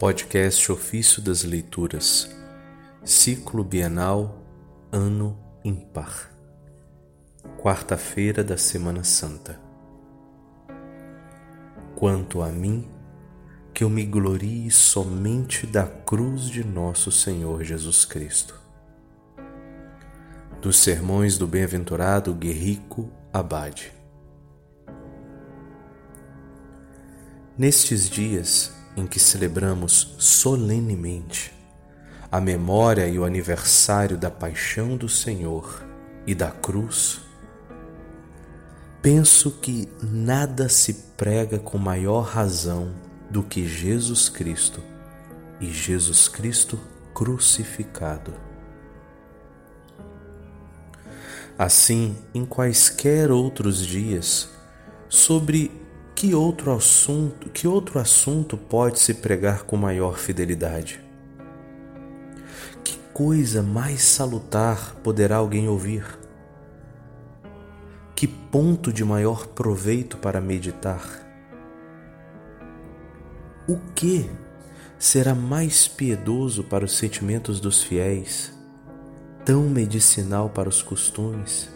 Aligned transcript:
Podcast 0.00 0.72
Ofício 0.72 1.20
das 1.20 1.44
Leituras, 1.44 2.34
Ciclo 3.04 3.62
Bienal, 3.62 4.42
Ano 4.90 5.38
Ímpar, 5.62 6.30
quarta-feira 7.58 8.42
da 8.42 8.56
Semana 8.56 9.04
Santa. 9.04 9.60
Quanto 11.94 12.40
a 12.40 12.48
mim, 12.48 12.88
que 13.74 13.84
eu 13.84 13.90
me 13.90 14.06
glorie 14.06 14.70
somente 14.70 15.66
da 15.66 15.86
cruz 15.86 16.48
de 16.48 16.64
nosso 16.64 17.12
Senhor 17.12 17.62
Jesus 17.62 18.06
Cristo. 18.06 18.58
Dos 20.62 20.78
Sermões 20.78 21.36
do 21.36 21.46
Bem-aventurado 21.46 22.32
Guerrico 22.32 23.12
Abade. 23.30 23.92
Nestes 27.58 28.08
dias, 28.08 28.79
em 29.00 29.06
que 29.06 29.18
celebramos 29.18 30.14
solenemente 30.18 31.52
a 32.30 32.40
memória 32.40 33.08
e 33.08 33.18
o 33.18 33.24
aniversário 33.24 34.16
da 34.16 34.30
paixão 34.30 34.96
do 34.96 35.08
Senhor 35.08 35.84
e 36.26 36.34
da 36.34 36.50
cruz, 36.50 37.20
penso 39.02 39.50
que 39.50 39.88
nada 40.00 40.68
se 40.68 40.92
prega 41.16 41.58
com 41.58 41.76
maior 41.78 42.22
razão 42.22 42.94
do 43.28 43.42
que 43.42 43.66
Jesus 43.66 44.28
Cristo 44.28 44.80
e 45.60 45.70
Jesus 45.70 46.28
Cristo 46.28 46.78
crucificado. 47.12 48.32
Assim, 51.58 52.16
em 52.32 52.46
quaisquer 52.46 53.30
outros 53.30 53.84
dias, 53.84 54.48
sobre 55.08 55.70
que 56.20 56.34
outro 56.34 56.70
assunto, 56.70 57.48
que 57.48 57.66
outro 57.66 57.98
assunto 57.98 58.54
pode 58.54 59.00
se 59.00 59.14
pregar 59.14 59.62
com 59.62 59.74
maior 59.74 60.18
fidelidade? 60.18 61.00
Que 62.84 62.98
coisa 63.14 63.62
mais 63.62 64.02
salutar 64.02 64.96
poderá 64.96 65.36
alguém 65.36 65.66
ouvir? 65.66 66.04
Que 68.14 68.26
ponto 68.26 68.92
de 68.92 69.02
maior 69.02 69.46
proveito 69.46 70.18
para 70.18 70.42
meditar? 70.42 71.00
O 73.66 73.78
que 73.94 74.30
será 74.98 75.34
mais 75.34 75.88
piedoso 75.88 76.62
para 76.64 76.84
os 76.84 76.98
sentimentos 76.98 77.60
dos 77.60 77.82
fiéis, 77.82 78.52
tão 79.42 79.62
medicinal 79.70 80.50
para 80.50 80.68
os 80.68 80.82
costumes? 80.82 81.70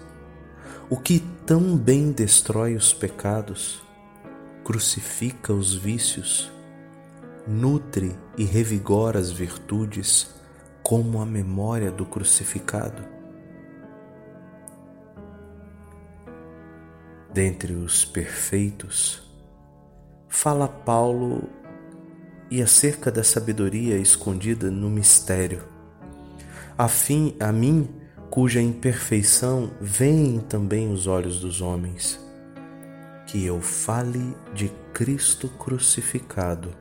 O 0.91 0.99
que 0.99 1.21
tão 1.47 1.79
bem 1.79 2.13
destrói 2.13 2.75
os 2.75 2.93
pecados? 2.93 3.83
Crucifica 4.65 5.53
os 5.53 5.75
vícios, 5.75 6.51
nutre 7.47 8.17
e 8.39 8.45
revigora 8.45 9.19
as 9.19 9.31
virtudes 9.31 10.35
como 10.83 11.21
a 11.21 11.27
memória 11.27 11.91
do 11.91 12.07
crucificado. 12.07 13.05
Dentre 17.31 17.75
os 17.75 18.07
perfeitos, 18.07 19.23
fala 20.29 20.67
Paulo 20.67 21.47
e 22.51 22.63
acerca 22.63 23.13
da 23.13 23.23
sabedoria 23.23 23.99
escondida 23.99 24.71
no 24.71 24.89
mistério, 24.89 25.63
a 26.79 26.89
fim 26.89 27.37
a 27.39 27.53
mim 27.53 27.89
cuja 28.31 28.63
imperfeição 28.63 29.71
veem 29.79 30.41
também 30.41 30.91
os 30.91 31.07
olhos 31.07 31.39
dos 31.41 31.61
homens 31.61 32.24
que 33.35 33.45
eu 33.45 33.61
fale 33.61 34.37
de 34.55 34.69
Cristo 34.93 35.49
crucificado, 35.49 36.73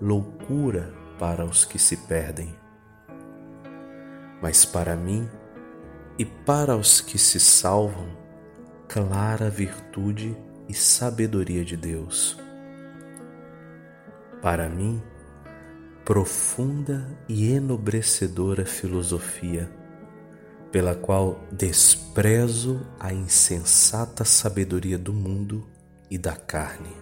loucura 0.00 0.92
para 1.16 1.44
os 1.44 1.64
que 1.64 1.78
se 1.78 1.96
perdem. 1.96 2.52
Mas 4.42 4.64
para 4.64 4.96
mim 4.96 5.30
e 6.18 6.24
para 6.24 6.76
os 6.76 7.00
que 7.00 7.16
se 7.16 7.38
salvam, 7.38 8.08
clara 8.88 9.48
virtude 9.48 10.36
e 10.68 10.74
sabedoria 10.74 11.64
de 11.64 11.76
Deus. 11.76 12.36
Para 14.42 14.68
mim, 14.68 15.00
profunda 16.04 17.16
e 17.28 17.52
enobrecedora 17.52 18.66
filosofia 18.66 19.70
pela 20.70 20.94
qual 20.94 21.40
desprezo 21.50 22.80
a 22.98 23.12
insensata 23.12 24.24
sabedoria 24.24 24.98
do 24.98 25.12
mundo 25.12 25.66
e 26.10 26.16
da 26.16 26.36
carne. 26.36 26.96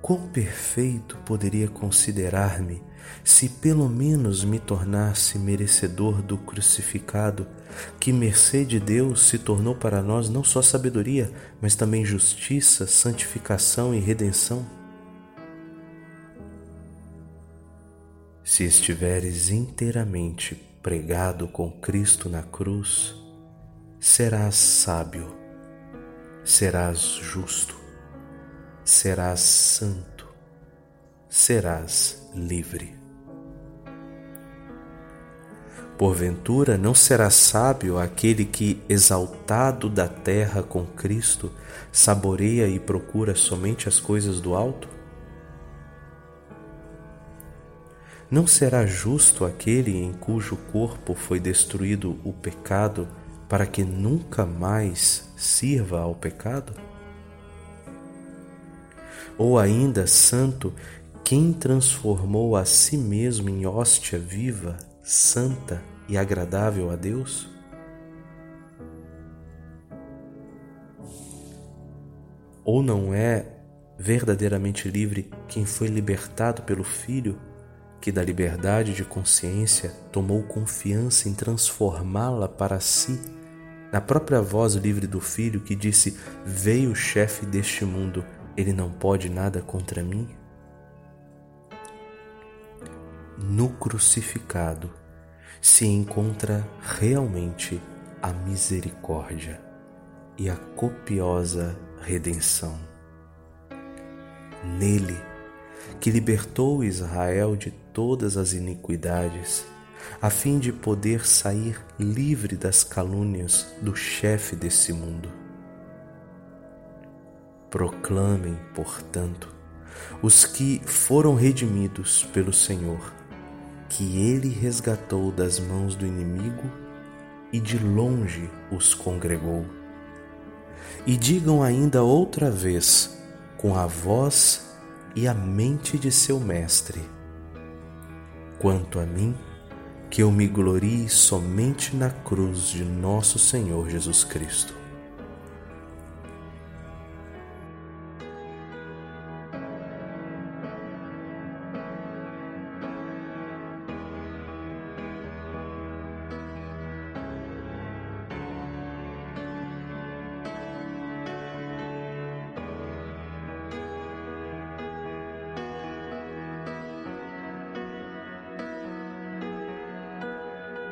Quão 0.00 0.28
perfeito 0.28 1.16
poderia 1.24 1.66
considerar-me 1.66 2.82
se 3.22 3.48
pelo 3.48 3.88
menos 3.88 4.44
me 4.44 4.58
tornasse 4.58 5.38
merecedor 5.38 6.20
do 6.22 6.36
crucificado, 6.36 7.46
que 7.98 8.12
mercê 8.12 8.64
de 8.64 8.78
Deus 8.78 9.28
se 9.28 9.38
tornou 9.38 9.74
para 9.74 10.02
nós 10.02 10.28
não 10.28 10.44
só 10.44 10.60
sabedoria, 10.60 11.30
mas 11.60 11.74
também 11.74 12.04
justiça, 12.04 12.86
santificação 12.86 13.94
e 13.94 13.98
redenção? 13.98 14.83
Se 18.46 18.62
estiveres 18.62 19.48
inteiramente 19.48 20.54
pregado 20.82 21.48
com 21.48 21.70
Cristo 21.70 22.28
na 22.28 22.42
cruz, 22.42 23.14
serás 23.98 24.54
sábio, 24.54 25.34
serás 26.44 27.00
justo, 27.00 27.74
serás 28.84 29.40
santo, 29.40 30.28
serás 31.26 32.28
livre. 32.34 32.94
Porventura, 35.96 36.76
não 36.76 36.94
será 36.94 37.30
sábio 37.30 37.98
aquele 37.98 38.44
que, 38.44 38.82
exaltado 38.90 39.88
da 39.88 40.06
terra 40.06 40.62
com 40.62 40.84
Cristo, 40.84 41.50
saboreia 41.90 42.68
e 42.68 42.78
procura 42.78 43.34
somente 43.34 43.88
as 43.88 43.98
coisas 43.98 44.38
do 44.38 44.54
alto? 44.54 44.86
Não 48.34 48.48
será 48.48 48.84
justo 48.84 49.44
aquele 49.44 49.96
em 49.96 50.12
cujo 50.12 50.56
corpo 50.72 51.14
foi 51.14 51.38
destruído 51.38 52.18
o 52.24 52.32
pecado 52.32 53.06
para 53.48 53.64
que 53.64 53.84
nunca 53.84 54.44
mais 54.44 55.32
sirva 55.36 56.00
ao 56.00 56.16
pecado? 56.16 56.72
Ou 59.38 59.56
ainda, 59.56 60.08
santo, 60.08 60.74
quem 61.22 61.52
transformou 61.52 62.56
a 62.56 62.64
si 62.64 62.96
mesmo 62.98 63.48
em 63.48 63.66
hóstia 63.66 64.18
viva, 64.18 64.78
santa 65.00 65.80
e 66.08 66.18
agradável 66.18 66.90
a 66.90 66.96
Deus? 66.96 67.48
Ou 72.64 72.82
não 72.82 73.14
é 73.14 73.46
verdadeiramente 73.96 74.88
livre 74.88 75.30
quem 75.46 75.64
foi 75.64 75.86
libertado 75.86 76.62
pelo 76.62 76.82
Filho? 76.82 77.38
Que 78.04 78.12
da 78.12 78.22
liberdade 78.22 78.92
de 78.92 79.02
consciência 79.02 79.90
tomou 80.12 80.42
confiança 80.42 81.26
em 81.26 81.32
transformá-la 81.32 82.46
para 82.46 82.78
si, 82.78 83.18
na 83.90 83.98
própria 83.98 84.42
voz 84.42 84.74
livre 84.74 85.06
do 85.06 85.22
filho 85.22 85.62
que 85.62 85.74
disse: 85.74 86.14
Veio 86.44 86.90
o 86.90 86.94
chefe 86.94 87.46
deste 87.46 87.82
mundo, 87.82 88.22
ele 88.58 88.74
não 88.74 88.90
pode 88.90 89.30
nada 89.30 89.62
contra 89.62 90.02
mim? 90.02 90.28
No 93.38 93.70
crucificado 93.70 94.92
se 95.58 95.86
encontra 95.86 96.62
realmente 96.82 97.80
a 98.20 98.34
misericórdia 98.34 99.58
e 100.36 100.50
a 100.50 100.56
copiosa 100.56 101.74
redenção. 102.02 102.78
Nele, 104.62 105.16
que 106.00 106.10
libertou 106.10 106.84
Israel 106.84 107.56
de 107.56 107.70
todas 107.70 108.36
as 108.36 108.52
iniquidades, 108.52 109.64
a 110.20 110.28
fim 110.28 110.58
de 110.58 110.72
poder 110.72 111.26
sair 111.26 111.80
livre 111.98 112.56
das 112.56 112.84
calúnias 112.84 113.66
do 113.80 113.94
chefe 113.94 114.54
desse 114.54 114.92
mundo. 114.92 115.30
Proclamem, 117.70 118.58
portanto, 118.74 119.52
os 120.22 120.44
que 120.44 120.80
foram 120.84 121.34
redimidos 121.34 122.24
pelo 122.32 122.52
Senhor, 122.52 123.12
que 123.88 124.20
Ele 124.20 124.48
resgatou 124.48 125.30
das 125.30 125.58
mãos 125.58 125.94
do 125.94 126.06
inimigo 126.06 126.70
e 127.52 127.60
de 127.60 127.78
longe 127.78 128.50
os 128.70 128.94
congregou. 128.94 129.64
E 131.06 131.16
digam 131.16 131.62
ainda 131.62 132.02
outra 132.02 132.50
vez, 132.50 133.18
com 133.56 133.76
a 133.76 133.86
voz 133.86 134.73
e 135.16 135.28
a 135.28 135.34
mente 135.34 135.98
de 135.98 136.10
seu 136.10 136.40
mestre. 136.40 137.00
Quanto 138.58 138.98
a 138.98 139.06
mim, 139.06 139.34
que 140.10 140.22
eu 140.22 140.30
me 140.30 140.46
glorie 140.46 141.08
somente 141.08 141.96
na 141.96 142.10
cruz 142.10 142.68
de 142.68 142.84
nosso 142.84 143.38
Senhor 143.38 143.88
Jesus 143.90 144.24
Cristo. 144.24 144.83